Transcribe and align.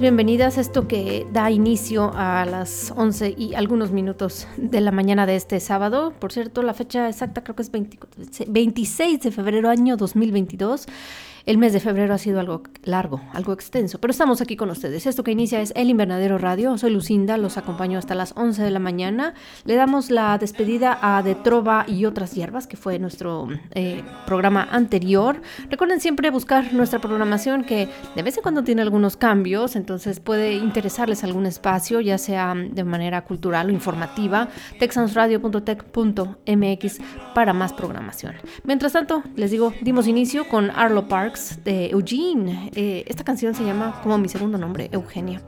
bienvenidas 0.00 0.56
esto 0.56 0.88
que 0.88 1.26
da 1.30 1.50
inicio 1.50 2.10
a 2.14 2.46
las 2.46 2.90
11 2.96 3.34
y 3.36 3.54
algunos 3.54 3.92
minutos 3.92 4.48
de 4.56 4.80
la 4.80 4.92
mañana 4.92 5.26
de 5.26 5.36
este 5.36 5.60
sábado. 5.60 6.14
Por 6.18 6.32
cierto, 6.32 6.62
la 6.62 6.72
fecha 6.72 7.06
exacta 7.06 7.42
creo 7.42 7.54
que 7.54 7.60
es 7.60 7.70
24 7.70 8.24
26 8.48 9.20
de 9.20 9.30
febrero 9.30 9.68
año 9.68 9.98
2022. 9.98 10.86
El 11.46 11.58
mes 11.58 11.72
de 11.72 11.80
febrero 11.80 12.14
ha 12.14 12.18
sido 12.18 12.40
algo 12.40 12.62
largo, 12.84 13.20
algo 13.32 13.52
extenso, 13.52 13.98
pero 13.98 14.10
estamos 14.10 14.40
aquí 14.40 14.56
con 14.56 14.70
ustedes. 14.70 15.06
Esto 15.06 15.24
que 15.24 15.30
inicia 15.30 15.60
es 15.60 15.72
El 15.74 15.88
Invernadero 15.88 16.38
Radio. 16.38 16.76
Soy 16.76 16.90
Lucinda, 16.90 17.38
los 17.38 17.56
acompaño 17.56 17.98
hasta 17.98 18.14
las 18.14 18.34
11 18.36 18.62
de 18.62 18.70
la 18.70 18.78
mañana. 18.78 19.34
Le 19.64 19.74
damos 19.74 20.10
la 20.10 20.36
despedida 20.38 20.98
a 21.00 21.22
De 21.22 21.34
Trova 21.34 21.84
y 21.88 22.04
otras 22.04 22.32
hierbas, 22.32 22.66
que 22.66 22.76
fue 22.76 22.98
nuestro 22.98 23.48
eh, 23.72 24.02
programa 24.26 24.68
anterior. 24.70 25.40
Recuerden 25.70 26.00
siempre 26.00 26.30
buscar 26.30 26.74
nuestra 26.74 27.00
programación, 27.00 27.64
que 27.64 27.88
de 28.14 28.22
vez 28.22 28.36
en 28.36 28.42
cuando 28.42 28.62
tiene 28.62 28.82
algunos 28.82 29.16
cambios, 29.16 29.76
entonces 29.76 30.20
puede 30.20 30.52
interesarles 30.54 31.24
algún 31.24 31.46
espacio, 31.46 32.00
ya 32.00 32.18
sea 32.18 32.54
de 32.54 32.84
manera 32.84 33.24
cultural 33.24 33.68
o 33.68 33.70
informativa. 33.70 34.48
texansradio.tech.mx 34.78 36.98
para 37.34 37.54
más 37.54 37.72
programación. 37.72 38.34
Mientras 38.64 38.92
tanto, 38.92 39.22
les 39.36 39.50
digo, 39.50 39.72
dimos 39.80 40.06
inicio 40.06 40.46
con 40.48 40.70
Arlo 40.70 41.08
De 41.30 41.90
Eugene. 41.90 42.72
Eh, 42.74 43.04
esta 43.06 43.22
canción 43.22 43.54
se 43.54 43.64
llama 43.64 44.00
como 44.02 44.18
mi 44.18 44.28
segundo 44.28 44.58
nombre, 44.58 44.88
Eugenia. 44.90 45.40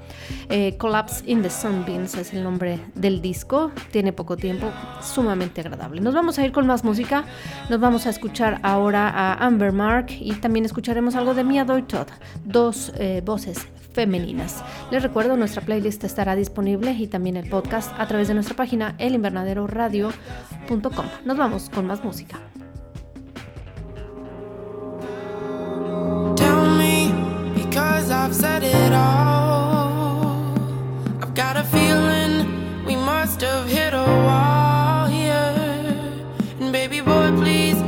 Eh, 0.48 0.76
Collapse 0.78 1.24
in 1.26 1.42
the 1.42 1.50
Sunbeams 1.50 2.14
es 2.14 2.32
el 2.32 2.44
nombre 2.44 2.78
del 2.94 3.20
disco. 3.20 3.72
Tiene 3.90 4.12
poco 4.12 4.36
tiempo, 4.36 4.70
sumamente 5.02 5.60
agradable. 5.60 6.00
Nos 6.00 6.14
vamos 6.14 6.38
a 6.38 6.44
ir 6.44 6.52
con 6.52 6.68
más 6.68 6.84
música. 6.84 7.24
Nos 7.68 7.80
vamos 7.80 8.06
a 8.06 8.10
escuchar 8.10 8.60
ahora 8.62 9.08
a 9.08 9.44
Amber 9.44 9.72
Mark 9.72 10.06
y 10.10 10.34
también 10.34 10.64
escucharemos 10.64 11.16
algo 11.16 11.34
de 11.34 11.42
Mia 11.42 11.64
Doi 11.64 11.82
Todd. 11.82 12.06
Dos 12.44 12.92
eh, 12.96 13.20
voces 13.24 13.66
femeninas. 13.92 14.62
Les 14.92 15.02
recuerdo, 15.02 15.36
nuestra 15.36 15.62
playlist 15.62 16.04
estará 16.04 16.36
disponible 16.36 16.92
y 16.92 17.08
también 17.08 17.36
el 17.36 17.48
podcast 17.48 17.92
a 17.98 18.06
través 18.06 18.28
de 18.28 18.34
nuestra 18.34 18.54
página 18.54 18.94
elinvernaderoradio.com. 18.98 21.06
Nos 21.24 21.36
vamos 21.36 21.68
con 21.70 21.88
más 21.88 22.04
música. 22.04 22.38
I've 28.24 28.36
said 28.36 28.62
it 28.62 28.92
all. 28.92 30.46
I've 31.20 31.34
got 31.34 31.56
a 31.56 31.64
feeling 31.64 32.84
we 32.84 32.94
must 32.94 33.40
have 33.40 33.68
hit 33.68 33.92
a 33.94 34.04
wall 34.26 35.06
here. 35.08 35.52
And 36.60 36.72
baby 36.72 37.00
boy, 37.00 37.32
please 37.32 37.82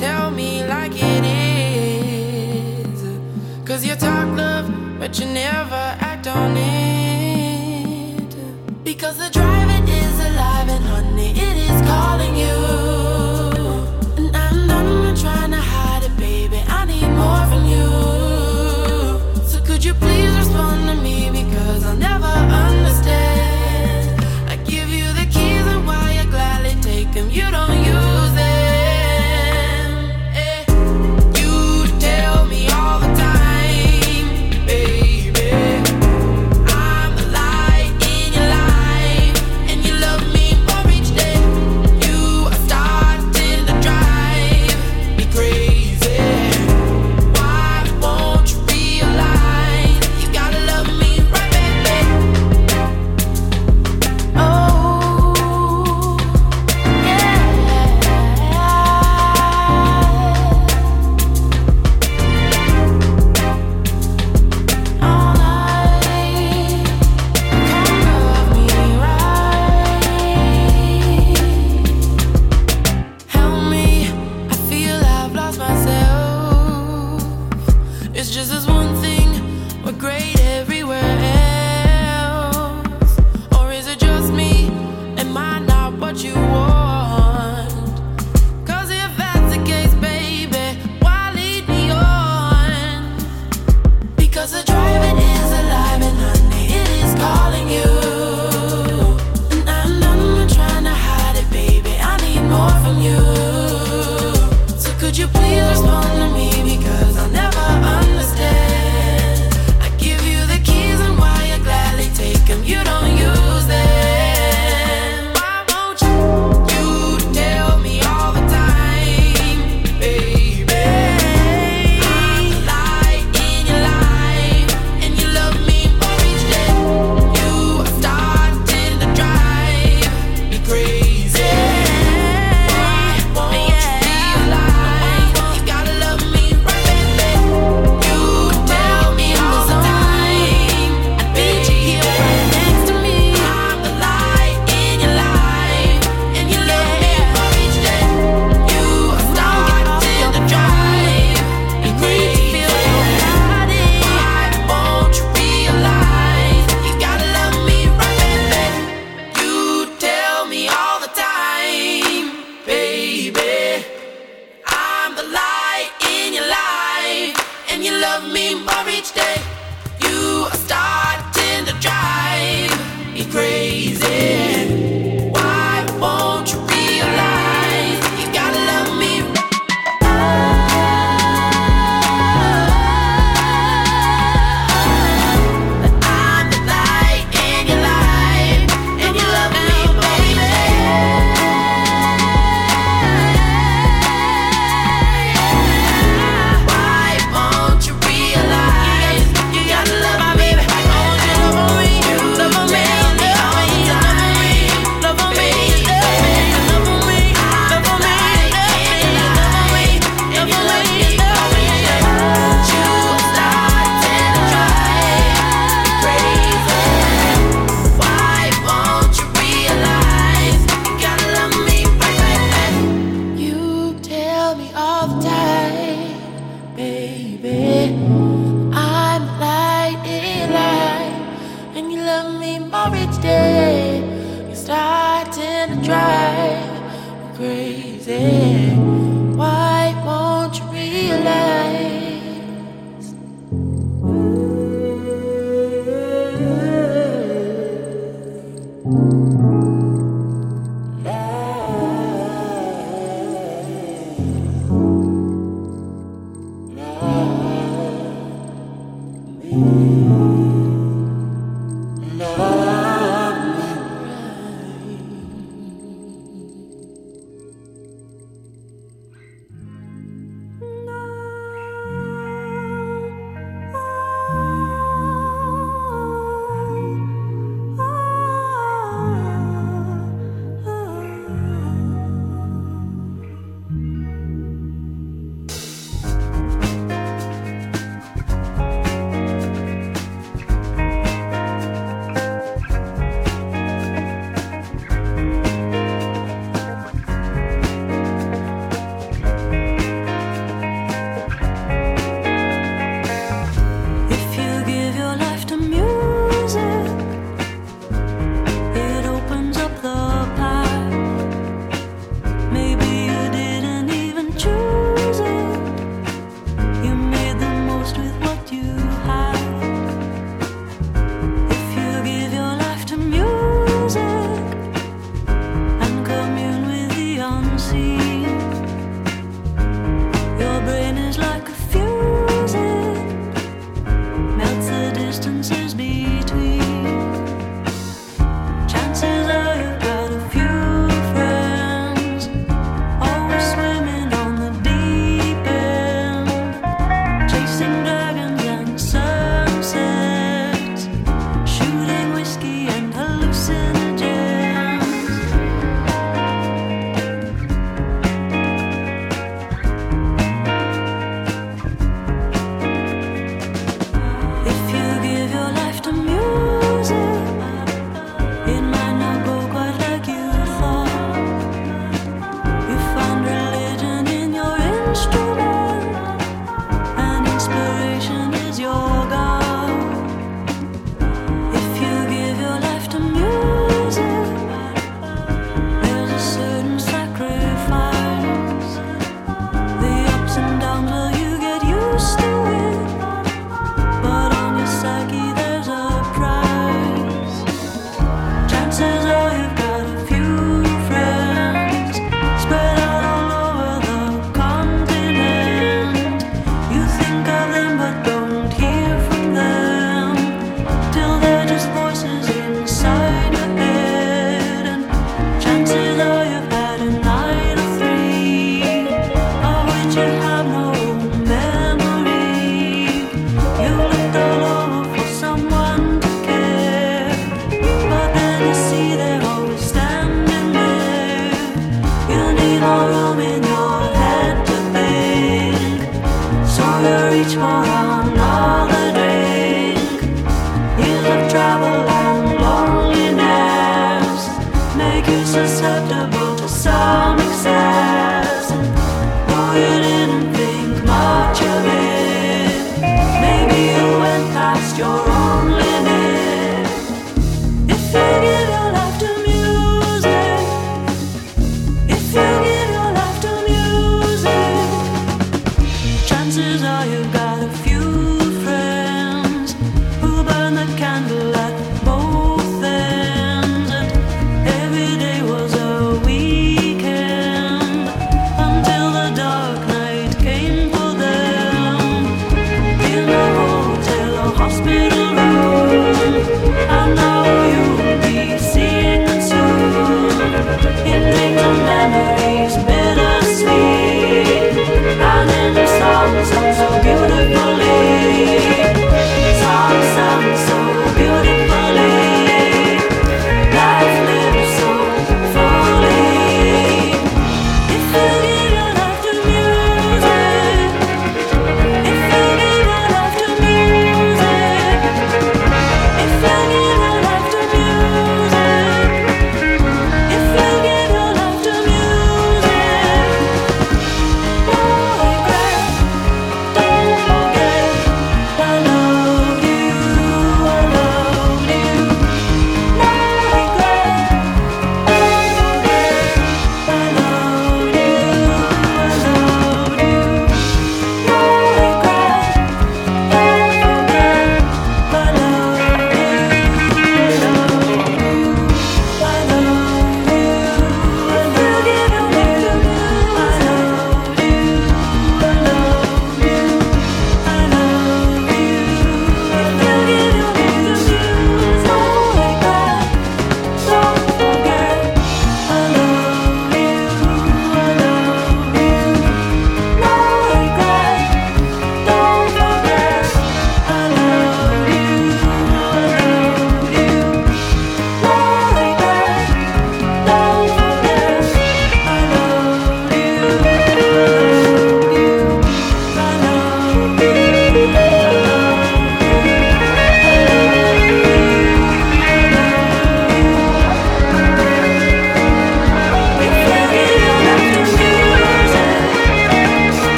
tell 0.00 0.30
me 0.30 0.66
like 0.66 0.92
it 0.94 1.24
is. 2.86 3.02
Cause 3.66 3.84
you 3.84 3.94
talk 3.96 4.34
love, 4.34 4.72
but 4.98 5.18
you 5.18 5.26
never 5.26 5.82
act 6.00 6.28
on 6.28 6.56
it. 6.56 8.34
Because 8.84 9.18
the 9.18 9.28
drive 9.28 9.73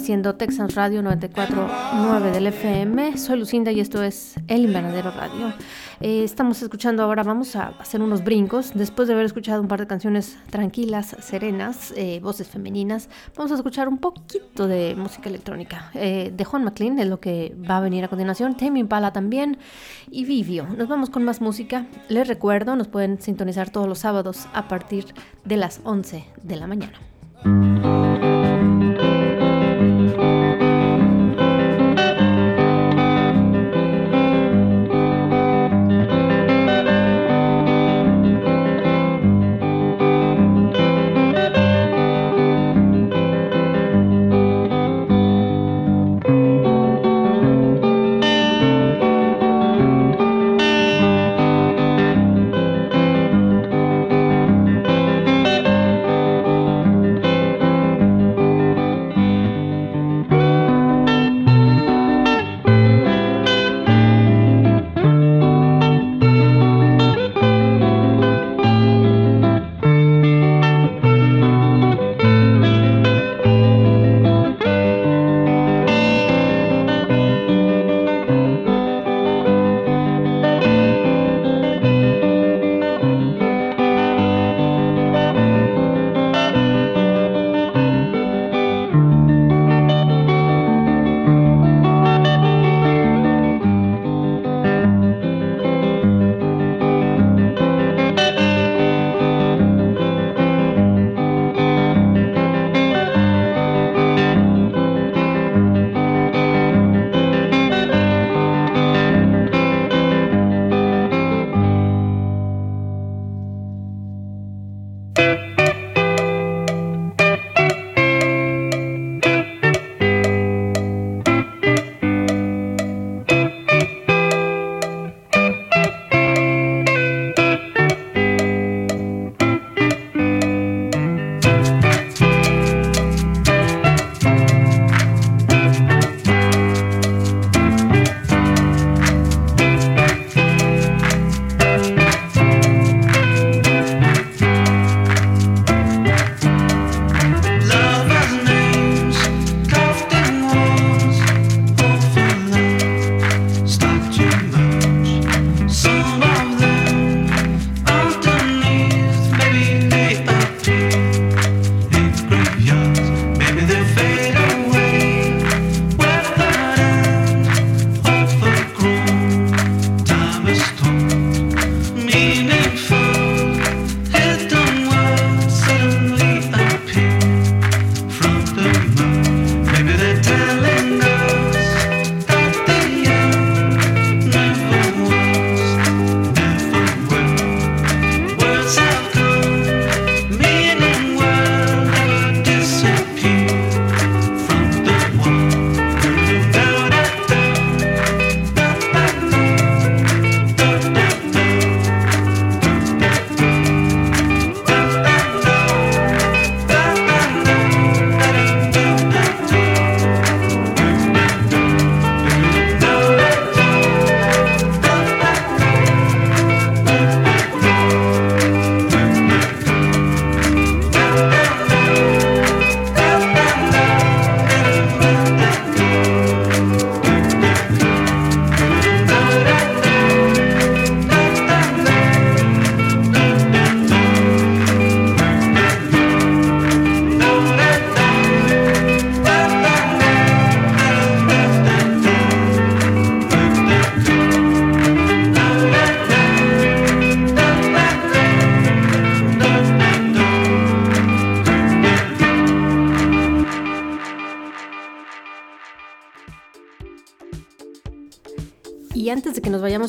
siendo 0.00 0.34
Texas 0.34 0.74
Radio 0.74 1.02
94.9 1.02 2.30
del 2.32 2.46
FM. 2.46 3.18
Soy 3.18 3.38
Lucinda 3.38 3.70
y 3.70 3.80
esto 3.80 4.02
es 4.02 4.34
El 4.48 4.64
Invernadero 4.64 5.10
Radio. 5.10 5.52
Eh, 6.00 6.24
estamos 6.24 6.62
escuchando 6.62 7.02
ahora, 7.02 7.22
vamos 7.22 7.54
a 7.54 7.74
hacer 7.78 8.00
unos 8.00 8.24
brincos. 8.24 8.72
Después 8.74 9.08
de 9.08 9.14
haber 9.14 9.26
escuchado 9.26 9.60
un 9.60 9.68
par 9.68 9.78
de 9.78 9.86
canciones 9.86 10.38
tranquilas, 10.48 11.16
serenas, 11.20 11.92
eh, 11.96 12.20
voces 12.22 12.48
femeninas, 12.48 13.10
vamos 13.36 13.52
a 13.52 13.56
escuchar 13.56 13.88
un 13.88 13.98
poquito 13.98 14.66
de 14.66 14.94
música 14.96 15.28
electrónica. 15.28 15.90
Eh, 15.94 16.32
de 16.34 16.44
Juan 16.44 16.64
McLean 16.64 16.98
es 16.98 17.06
lo 17.06 17.20
que 17.20 17.54
va 17.68 17.76
a 17.76 17.80
venir 17.80 18.02
a 18.04 18.08
continuación. 18.08 18.56
Tame 18.56 18.80
Impala 18.80 19.12
también 19.12 19.58
y 20.10 20.24
Vivio. 20.24 20.66
Nos 20.76 20.88
vamos 20.88 21.10
con 21.10 21.24
más 21.24 21.40
música. 21.40 21.86
Les 22.08 22.26
recuerdo, 22.26 22.74
nos 22.74 22.88
pueden 22.88 23.20
sintonizar 23.20 23.70
todos 23.70 23.86
los 23.86 23.98
sábados 23.98 24.48
a 24.54 24.66
partir 24.66 25.06
de 25.44 25.56
las 25.58 25.80
11 25.84 26.24
de 26.42 26.56
la 26.56 26.66
mañana. 26.66 28.09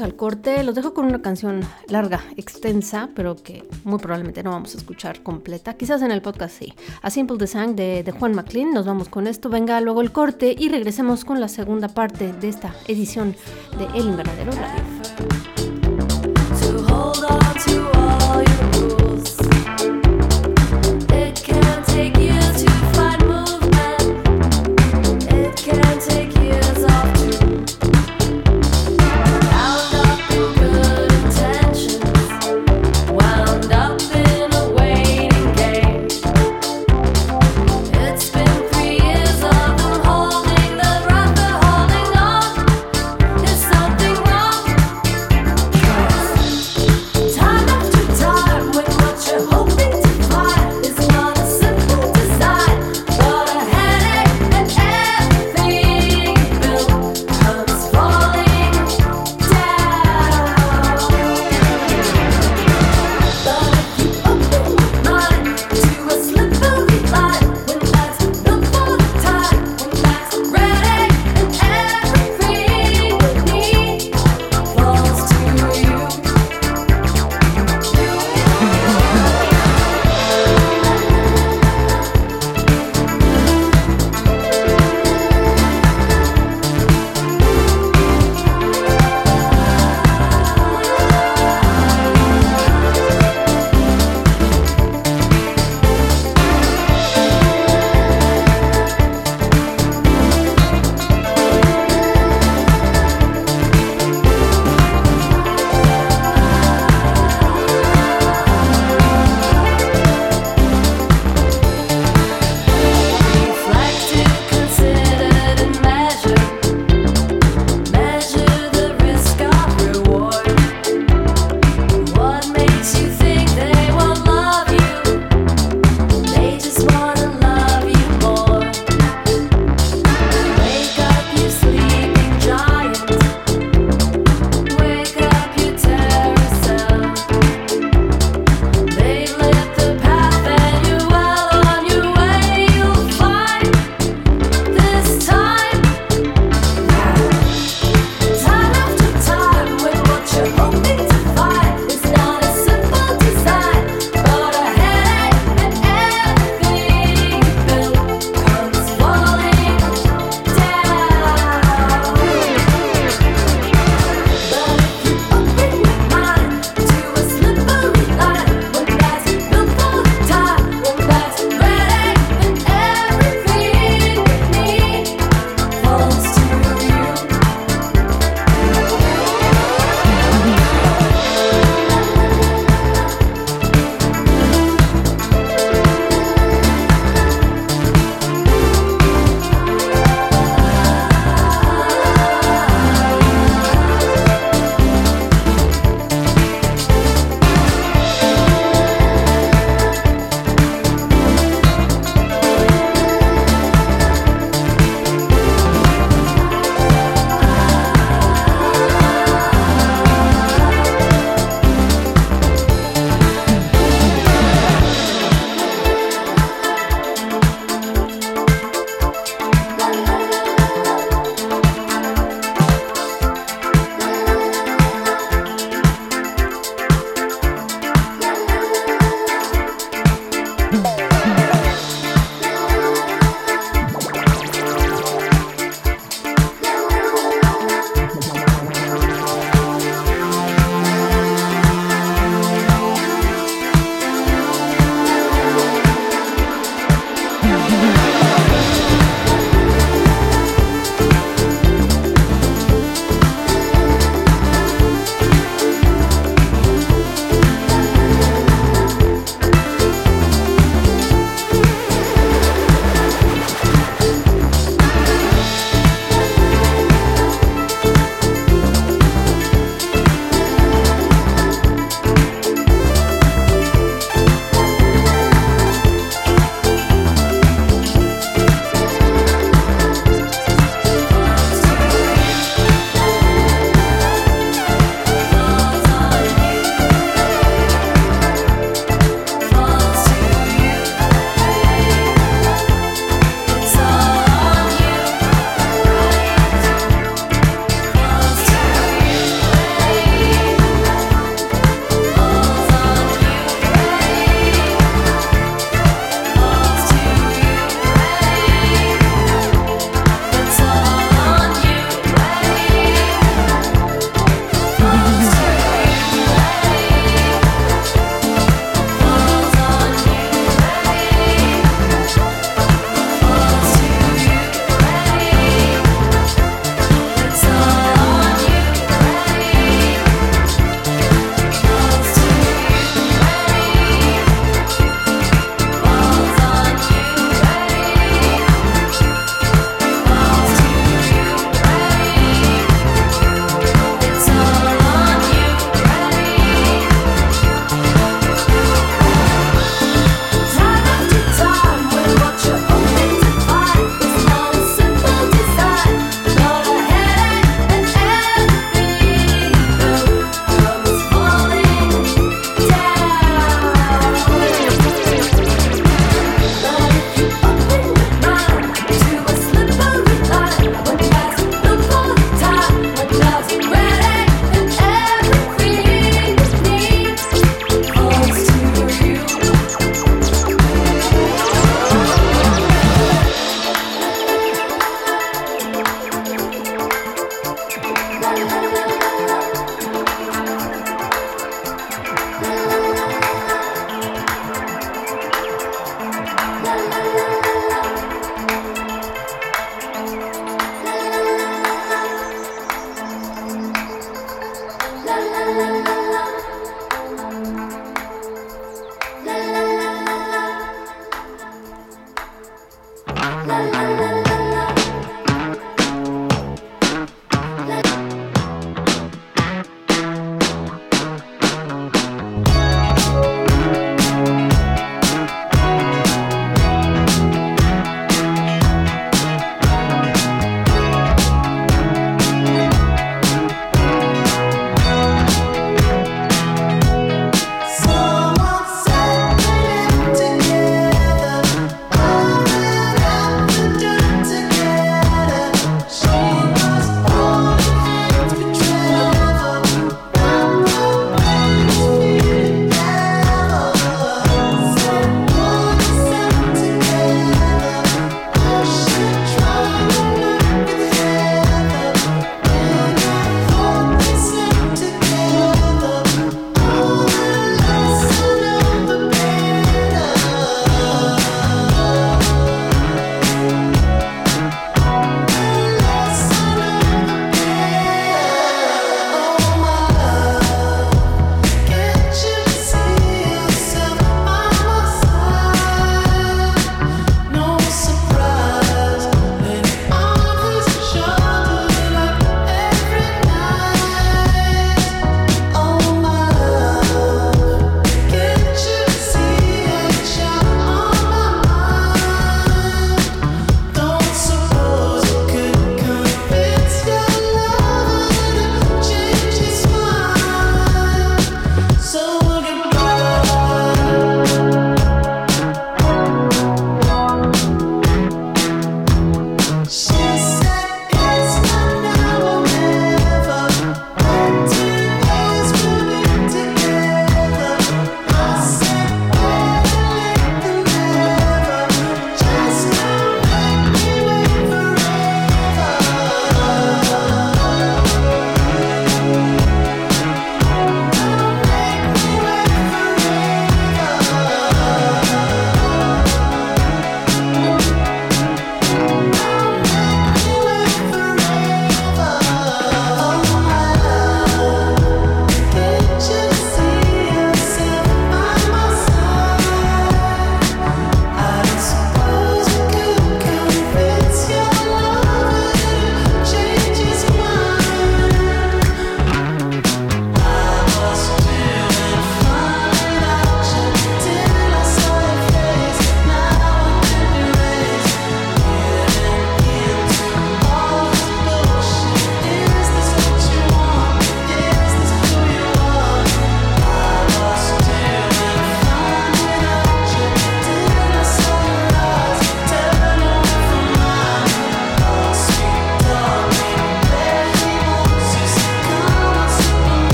Al 0.00 0.16
corte, 0.16 0.62
los 0.62 0.74
dejo 0.74 0.94
con 0.94 1.06
una 1.06 1.22
canción 1.22 1.60
larga, 1.88 2.20
extensa, 2.36 3.10
pero 3.14 3.36
que 3.36 3.64
muy 3.84 3.98
probablemente 3.98 4.42
no 4.42 4.50
vamos 4.50 4.74
a 4.74 4.78
escuchar 4.78 5.22
completa. 5.22 5.74
Quizás 5.74 6.02
en 6.02 6.10
el 6.10 6.22
podcast 6.22 6.58
sí. 6.58 6.74
A 7.02 7.10
Simple 7.10 7.36
Design 7.38 7.76
de, 7.76 8.02
de 8.02 8.12
Juan 8.12 8.34
McLean. 8.34 8.72
Nos 8.72 8.86
vamos 8.86 9.08
con 9.08 9.26
esto. 9.26 9.48
Venga 9.48 9.80
luego 9.80 10.00
el 10.00 10.12
corte 10.12 10.54
y 10.58 10.68
regresemos 10.68 11.24
con 11.24 11.40
la 11.40 11.48
segunda 11.48 11.88
parte 11.88 12.32
de 12.32 12.48
esta 12.48 12.74
edición 12.86 13.34
de 13.78 13.84
El 13.98 14.08
Invernadero 14.08 14.52
Radio. 14.52 14.87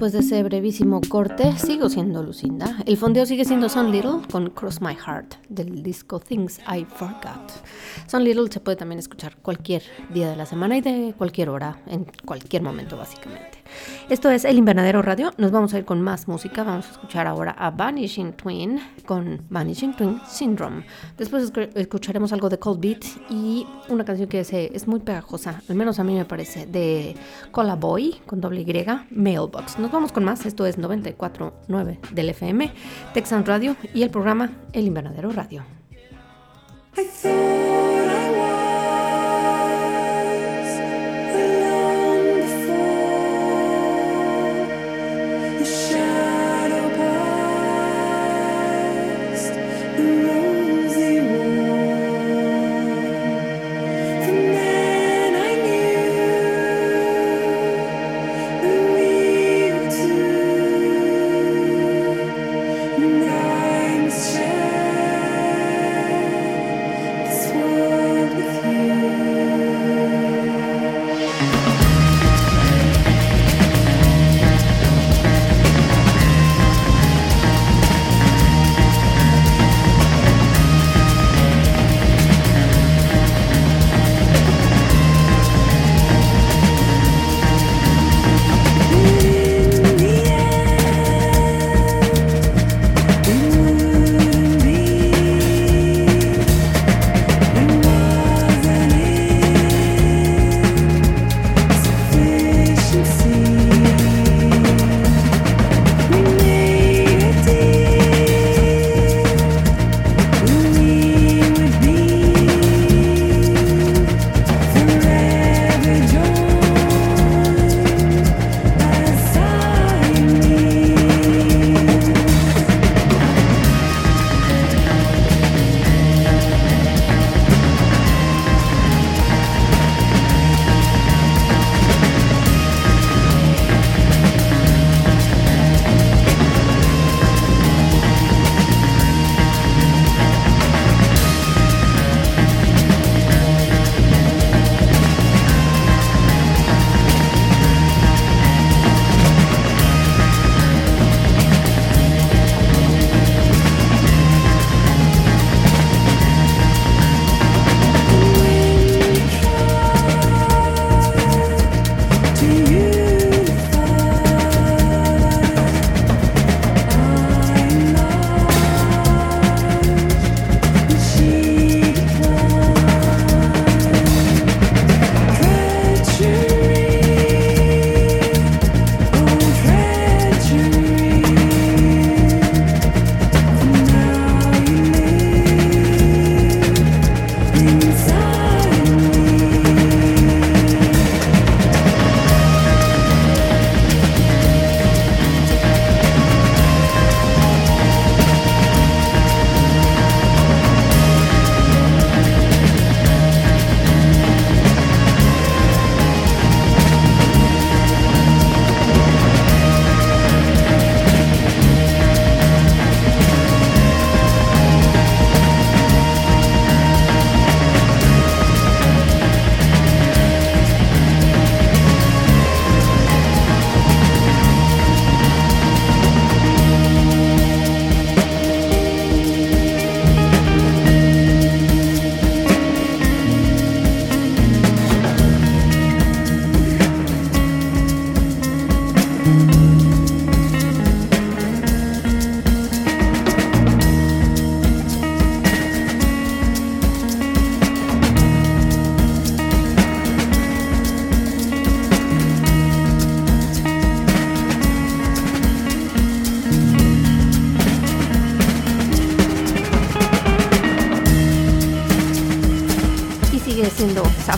Después 0.00 0.12
de 0.14 0.20
ese 0.20 0.42
brevísimo 0.42 1.02
corte. 1.10 1.52
Sigo 1.58 1.90
siendo 1.90 2.22
Lucinda. 2.22 2.78
El 2.86 2.96
fondeo 2.96 3.26
sigue 3.26 3.44
siendo 3.44 3.68
Son 3.68 3.92
Little 3.92 4.26
con 4.32 4.48
Cross 4.48 4.80
My 4.80 4.94
Heart 4.94 5.34
del 5.50 5.82
disco 5.82 6.18
Things 6.18 6.58
I 6.60 6.86
Forgot. 6.86 7.52
Son 8.06 8.24
Little 8.24 8.50
se 8.50 8.60
puede 8.60 8.78
también 8.78 8.98
escuchar 8.98 9.36
cualquier 9.42 9.82
día 10.08 10.30
de 10.30 10.36
la 10.36 10.46
semana 10.46 10.78
y 10.78 10.80
de 10.80 11.14
cualquier 11.18 11.50
hora, 11.50 11.82
en 11.86 12.06
cualquier 12.24 12.62
momento 12.62 12.96
básicamente. 12.96 13.59
Esto 14.08 14.30
es 14.30 14.44
El 14.44 14.58
Invernadero 14.58 15.02
Radio. 15.02 15.32
Nos 15.36 15.50
vamos 15.50 15.74
a 15.74 15.78
ir 15.78 15.84
con 15.84 16.00
más 16.00 16.28
música. 16.28 16.64
Vamos 16.64 16.88
a 16.88 16.90
escuchar 16.92 17.26
ahora 17.26 17.52
a 17.52 17.70
Vanishing 17.70 18.32
Twin 18.32 18.80
con 19.06 19.42
Vanishing 19.50 19.94
Twin 19.94 20.20
Syndrome. 20.26 20.84
Después 21.16 21.52
escucharemos 21.74 22.32
algo 22.32 22.48
de 22.48 22.58
Cold 22.58 22.80
Beat 22.80 23.04
y 23.30 23.66
una 23.88 24.04
canción 24.04 24.28
que 24.28 24.40
es, 24.40 24.52
es 24.52 24.86
muy 24.86 25.00
pegajosa, 25.00 25.62
al 25.68 25.76
menos 25.76 25.98
a 25.98 26.04
mí 26.04 26.14
me 26.14 26.24
parece, 26.24 26.66
de 26.66 27.14
Cola 27.50 27.76
Boy 27.76 28.20
con 28.26 28.40
doble 28.40 28.62
Y, 28.62 28.86
Mailbox. 29.10 29.78
Nos 29.78 29.90
vamos 29.90 30.12
con 30.12 30.24
más. 30.24 30.46
Esto 30.46 30.66
es 30.66 30.78
94.9 30.78 32.10
del 32.10 32.30
FM, 32.30 32.72
Texan 33.14 33.44
Radio 33.44 33.76
y 33.94 34.02
el 34.02 34.10
programa 34.10 34.50
El 34.72 34.86
Invernadero 34.86 35.30
Radio. 35.30 35.64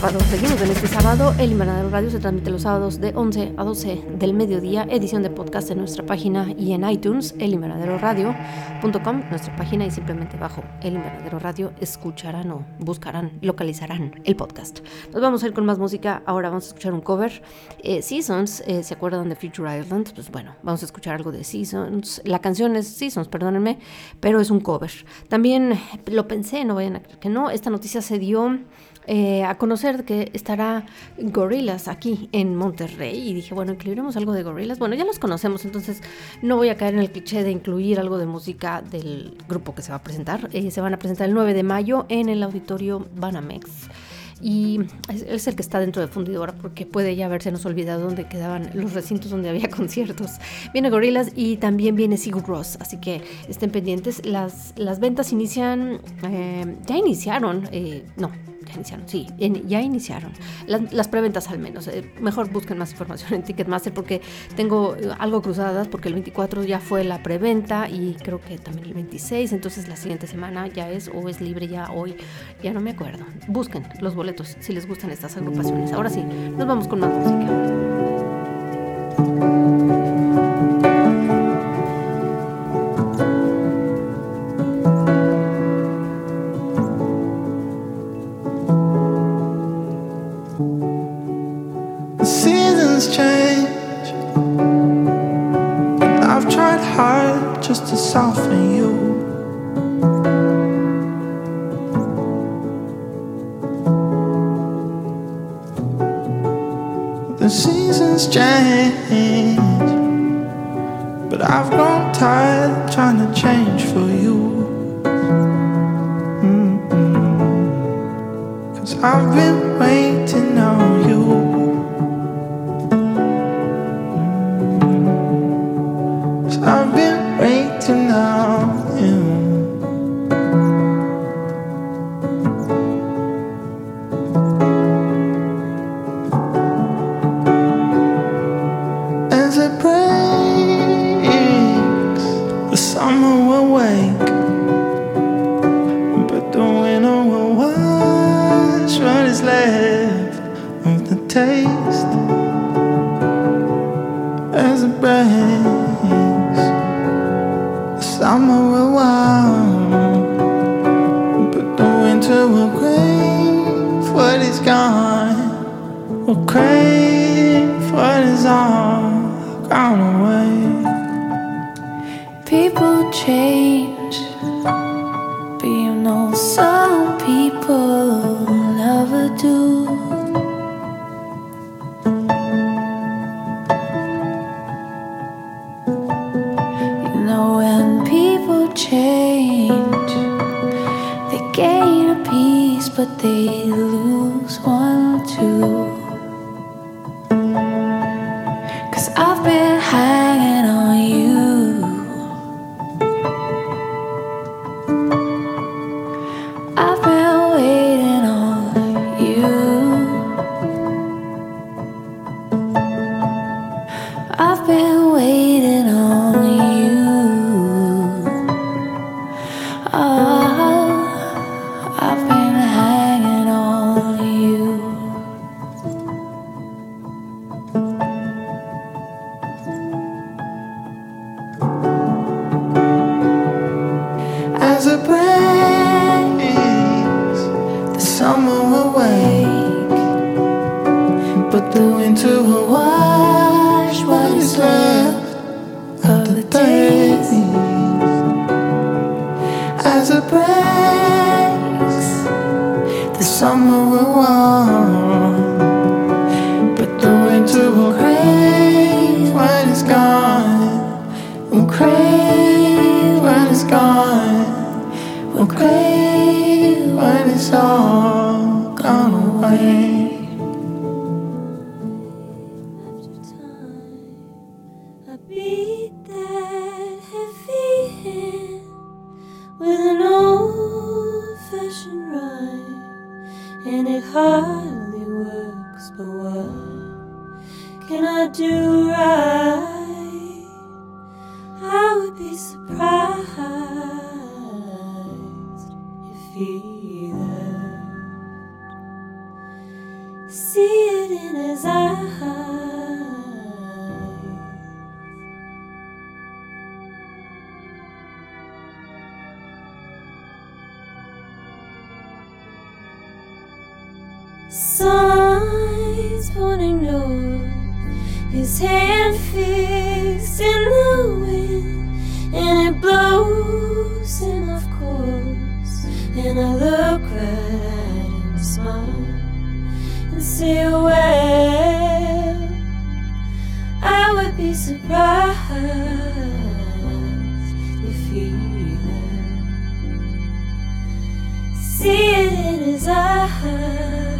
Seguimos 0.03 0.61
en 0.61 0.73
este 0.73 0.89
sábado. 0.89 1.33
El 1.39 1.53
Invernadero 1.53 1.89
Radio 1.89 2.11
se 2.11 2.19
transmite 2.19 2.51
los 2.51 2.63
sábados 2.63 3.01
de 3.01 3.13
11 3.15 3.53
a 3.57 3.63
12 3.63 4.03
del 4.19 4.35
mediodía. 4.35 4.85
Edición 4.91 5.23
de 5.23 5.31
podcast 5.31 5.71
en 5.71 5.79
nuestra 5.79 6.05
página 6.05 6.53
y 6.59 6.73
en 6.73 6.83
iTunes, 6.91 7.37
nuestra 8.83 9.55
página 9.55 9.87
y 9.87 9.93
simplemente 9.93 10.37
bajo 10.37 10.65
El 10.83 10.95
Invernadero 10.95 11.39
Radio 11.39 11.73
escucharán 11.81 12.51
o 12.51 12.67
buscarán, 12.81 13.39
localizarán 13.41 14.21
el 14.25 14.35
podcast. 14.35 14.81
Nos 15.13 15.23
vamos 15.23 15.45
a 15.45 15.47
ir 15.47 15.53
con 15.53 15.65
más 15.65 15.79
música. 15.79 16.25
Ahora 16.27 16.49
vamos 16.49 16.65
a 16.65 16.69
escuchar 16.69 16.93
un 16.93 17.01
cover. 17.01 17.43
Eh, 17.79 18.03
Seasons, 18.03 18.61
eh, 18.67 18.83
¿se 18.83 18.95
acuerdan 18.95 19.29
de 19.29 19.37
Future 19.37 19.79
Island? 19.79 20.13
Pues 20.15 20.33
bueno, 20.33 20.57
vamos 20.65 20.83
a 20.83 20.87
escuchar 20.87 21.15
algo 21.15 21.31
de 21.31 21.45
Seasons. 21.45 22.23
La 22.25 22.41
canción 22.41 22.75
es 22.75 22.89
Seasons, 22.89 23.29
perdónenme, 23.29 23.79
pero 24.19 24.41
es 24.41 24.51
un 24.51 24.61
cover. 24.61 24.91
También 25.29 25.79
lo 26.07 26.27
pensé, 26.27 26.65
no 26.65 26.75
vayan 26.75 26.97
a 26.97 27.03
creer 27.03 27.21
que 27.21 27.29
no. 27.29 27.51
Esta 27.51 27.71
noticia 27.71 28.03
se 28.03 28.19
dio. 28.19 28.59
Eh, 29.09 29.43
a 29.43 29.59
conocer 29.59 30.05
que 30.05 30.31
estará 30.33 30.87
Gorillaz 31.19 31.89
aquí 31.89 32.29
en 32.31 32.55
Monterrey 32.55 33.31
y 33.31 33.35
dije, 33.35 33.53
bueno, 33.53 33.73
incluiremos 33.73 34.17
algo 34.17 34.33
de 34.33 34.45
Gorillaz. 34.45 34.79
Bueno, 34.79 34.95
ya 34.95 35.05
los 35.05 35.19
conocemos, 35.19 35.65
entonces 35.65 36.01
no 36.41 36.57
voy 36.57 36.69
a 36.69 36.77
caer 36.77 36.95
en 36.95 37.01
el 37.01 37.11
cliché 37.11 37.43
de 37.43 37.51
incluir 37.51 37.99
algo 37.99 38.17
de 38.17 38.27
música 38.27 38.72
del 38.81 39.37
grupo 39.49 39.75
que 39.75 39.83
se 39.83 39.91
va 39.91 39.97
a 39.97 40.03
presentar. 40.03 40.49
Eh, 40.53 40.71
se 40.71 40.81
van 40.81 40.95
a 40.95 40.99
presentar 40.99 41.29
el 41.29 41.35
9 41.35 41.53
de 41.53 41.63
mayo 41.63 42.07
en 42.09 42.29
el 42.29 42.43
auditorio 42.43 43.07
Banamex 43.17 43.89
y 44.43 44.81
es, 45.09 45.47
el 45.47 45.55
que 45.55 45.63
está 45.63 45.79
dentro 45.79 46.03
de 46.03 46.09
Fundidora 46.09 46.53
porque 46.53 46.85
puede 46.85 47.15
ya 47.15 47.27
haberse 47.27 47.53
nos 47.53 47.65
olvidado 47.65 48.03
dónde 48.03 48.27
quedaban 48.27 48.71
los 48.75 48.93
recintos 48.93 49.31
donde 49.31 49.49
había 49.49 49.71
conciertos. 49.77 50.33
Viene 50.73 50.91
Gorillaz 50.91 51.29
y 51.37 51.57
también 51.59 51.95
viene 51.95 52.17
Sigur 52.17 52.45
Ross, 52.47 52.77
así 52.81 52.99
que 52.99 53.23
estén 53.49 53.71
pendientes. 53.71 54.27
Las, 54.27 54.75
las 54.77 54.99
ventas 54.99 55.33
inician, 55.33 56.01
eh, 56.25 56.77
ya 56.87 56.97
iniciaron, 56.97 57.69
eh, 57.71 58.05
no, 58.17 58.33
ya 58.65 58.75
iniciaron, 58.75 59.09
sí, 59.09 59.27
ya 59.39 59.81
iniciaron. 59.81 60.33
Las, 60.67 61.09
preventas 61.09 61.49
al 61.49 61.59
menos. 61.59 61.89
Eh, 61.89 62.11
mejor 62.21 62.51
busquen 62.51 62.79
más 62.79 62.93
información 62.93 63.35
en 63.35 63.43
Ticketmaster 63.43 63.93
porque 63.93 64.21
tengo 64.57 64.97
eh, 64.97 65.11
algo 65.19 65.43
cruzadas 65.43 65.89
porque 65.89 66.09
el 66.09 66.15
24 66.15 66.65
ya 66.65 66.81
fue 66.81 67.05
la 67.05 67.23
preventa 67.23 67.89
y 67.89 68.15
creo 68.23 68.41
que 68.41 68.59
también 68.59 68.87
el 68.87 68.95
26, 68.95 69.53
entonces 69.53 69.89
la 69.89 69.97
siguiente 69.97 70.27
semana 70.27 70.67
ya 70.69 70.91
es 70.91 71.11
o 71.13 71.29
es 71.29 71.41
libre 71.41 71.69
ya 71.69 71.91
hoy, 71.91 72.17
ya 72.63 72.73
no 72.73 72.81
me 72.81 72.91
acuerdo. 72.91 73.25
Busquen 73.49 73.87
los 74.01 74.15
boletos 74.15 74.57
si 74.61 74.73
les 74.73 74.87
gustan 74.87 75.11
estas 75.11 75.37
agrupaciones. 75.37 75.93
Ahora 75.93 76.11
sí, 76.11 76.23
nos 76.23 76.67
vamos 76.67 76.89
con 76.89 77.01
más 77.01 77.11
música. 77.11 77.83
Just 97.73 97.87
to 97.87 97.97
soften 97.97 98.77
you. 98.77 98.91
The 107.39 107.49
seasons 107.49 108.29
change, 108.29 109.57
but 111.31 111.41
I've 111.41 111.71
grown 111.71 112.13
tired 112.13 112.93
trying 112.93 113.19
to 113.25 113.33
change 113.41 113.83
for 113.93 114.07
you. 114.25 114.39
Mm 116.43 116.79
-mm. 116.91 117.15
Cause 118.77 118.95
I've 119.11 119.29
been 119.39 119.61
waiting 119.79 120.59
on 120.59 120.99
you. 120.99 121.02
summer 253.43 253.85
will 253.91 254.13
warm, 254.21 255.59
but 256.77 256.91
the 257.01 257.13
winter 257.27 257.73
will 257.73 257.93
crave 257.93 259.35
when 259.35 259.69
it's 259.69 259.83
gone. 259.83 261.51
Will 261.51 261.67
crave 261.67 263.21
when 263.21 263.49
it's 263.49 263.65
gone. 263.65 265.35
Will 265.35 265.49
crave 265.49 266.95
when 266.95 267.31
it's 267.31 267.53
all 267.53 268.75
gone 268.77 269.13
away. 269.13 269.92
his 318.53 318.61
hand 318.61 319.17
fixed 319.17 320.41
in 320.41 320.65
the 320.65 321.17
wind, 321.21 322.35
and 322.35 322.69
it 322.69 322.81
blows 322.83 324.19
him, 324.21 324.51
of 324.51 324.63
course. 324.79 325.87
And 326.17 326.39
I 326.39 326.55
look 326.55 327.03
right 327.03 327.23
at 327.23 328.11
him, 328.11 328.39
smile, 328.39 329.07
and 330.13 330.23
say, 330.23 330.67
Well, 330.69 330.89
I 333.83 334.13
would 334.13 334.37
be 334.37 334.53
surprised 334.53 335.41
if 337.89 338.11
he 338.13 338.31
left. 338.85 340.03
See 341.57 342.15
it 342.17 342.33
in 342.33 342.59
his 342.73 342.87
eyes. 342.87 344.12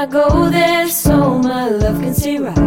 I 0.00 0.06
go 0.06 0.48
there 0.48 0.88
so 0.88 1.36
my 1.40 1.68
love 1.68 2.00
can 2.00 2.14
stay 2.14 2.38
right. 2.38 2.59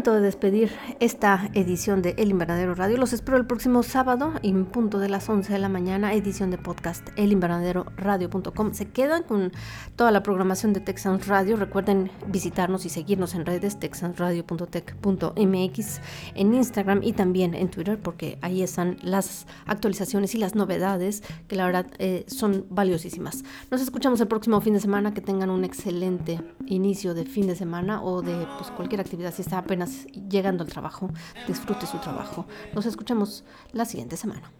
Momento 0.00 0.14
de 0.14 0.22
despedir 0.22 0.72
esta 1.00 1.50
edición 1.54 2.02
de 2.02 2.14
El 2.18 2.30
Invernadero 2.30 2.74
Radio. 2.74 2.98
Los 2.98 3.14
espero 3.14 3.38
el 3.38 3.46
próximo 3.46 3.82
sábado, 3.82 4.34
en 4.42 4.66
punto 4.66 4.98
de 4.98 5.08
las 5.08 5.30
11 5.30 5.50
de 5.50 5.58
la 5.58 5.70
mañana, 5.70 6.12
edición 6.12 6.50
de 6.50 6.58
podcast 6.58 7.08
elinvernaderoradio.com. 7.16 8.74
Se 8.74 8.90
quedan 8.90 9.22
con 9.22 9.50
toda 9.96 10.10
la 10.10 10.22
programación 10.22 10.74
de 10.74 10.80
Texans 10.80 11.26
Radio. 11.26 11.56
Recuerden 11.56 12.10
visitarnos 12.26 12.84
y 12.84 12.90
seguirnos 12.90 13.34
en 13.34 13.46
redes 13.46 13.78
texansradio.tech.mx, 13.78 16.00
en 16.34 16.54
Instagram 16.54 17.02
y 17.02 17.14
también 17.14 17.54
en 17.54 17.70
Twitter, 17.70 17.98
porque 17.98 18.38
ahí 18.42 18.62
están 18.62 18.98
las 19.02 19.46
actualizaciones 19.64 20.34
y 20.34 20.38
las 20.38 20.54
novedades 20.54 21.22
que 21.48 21.56
la 21.56 21.64
verdad 21.64 21.86
eh, 21.98 22.26
son 22.28 22.66
valiosísimas. 22.68 23.42
Nos 23.70 23.80
escuchamos 23.80 24.20
el 24.20 24.28
próximo 24.28 24.60
fin 24.60 24.74
de 24.74 24.80
semana. 24.80 25.14
Que 25.14 25.22
tengan 25.22 25.48
un 25.48 25.64
excelente 25.64 26.42
inicio 26.66 27.14
de 27.14 27.24
fin 27.24 27.46
de 27.46 27.56
semana 27.56 28.02
o 28.02 28.20
de 28.20 28.46
pues, 28.58 28.70
cualquier 28.70 29.00
actividad 29.00 29.32
si 29.34 29.40
está 29.40 29.56
apenas 29.58 30.04
llegando 30.28 30.62
al 30.62 30.70
trabajo, 30.70 30.89
disfrute 31.46 31.86
su 31.86 31.98
trabajo. 31.98 32.46
Nos 32.74 32.86
escuchamos 32.86 33.44
la 33.72 33.84
siguiente 33.84 34.16
semana. 34.16 34.50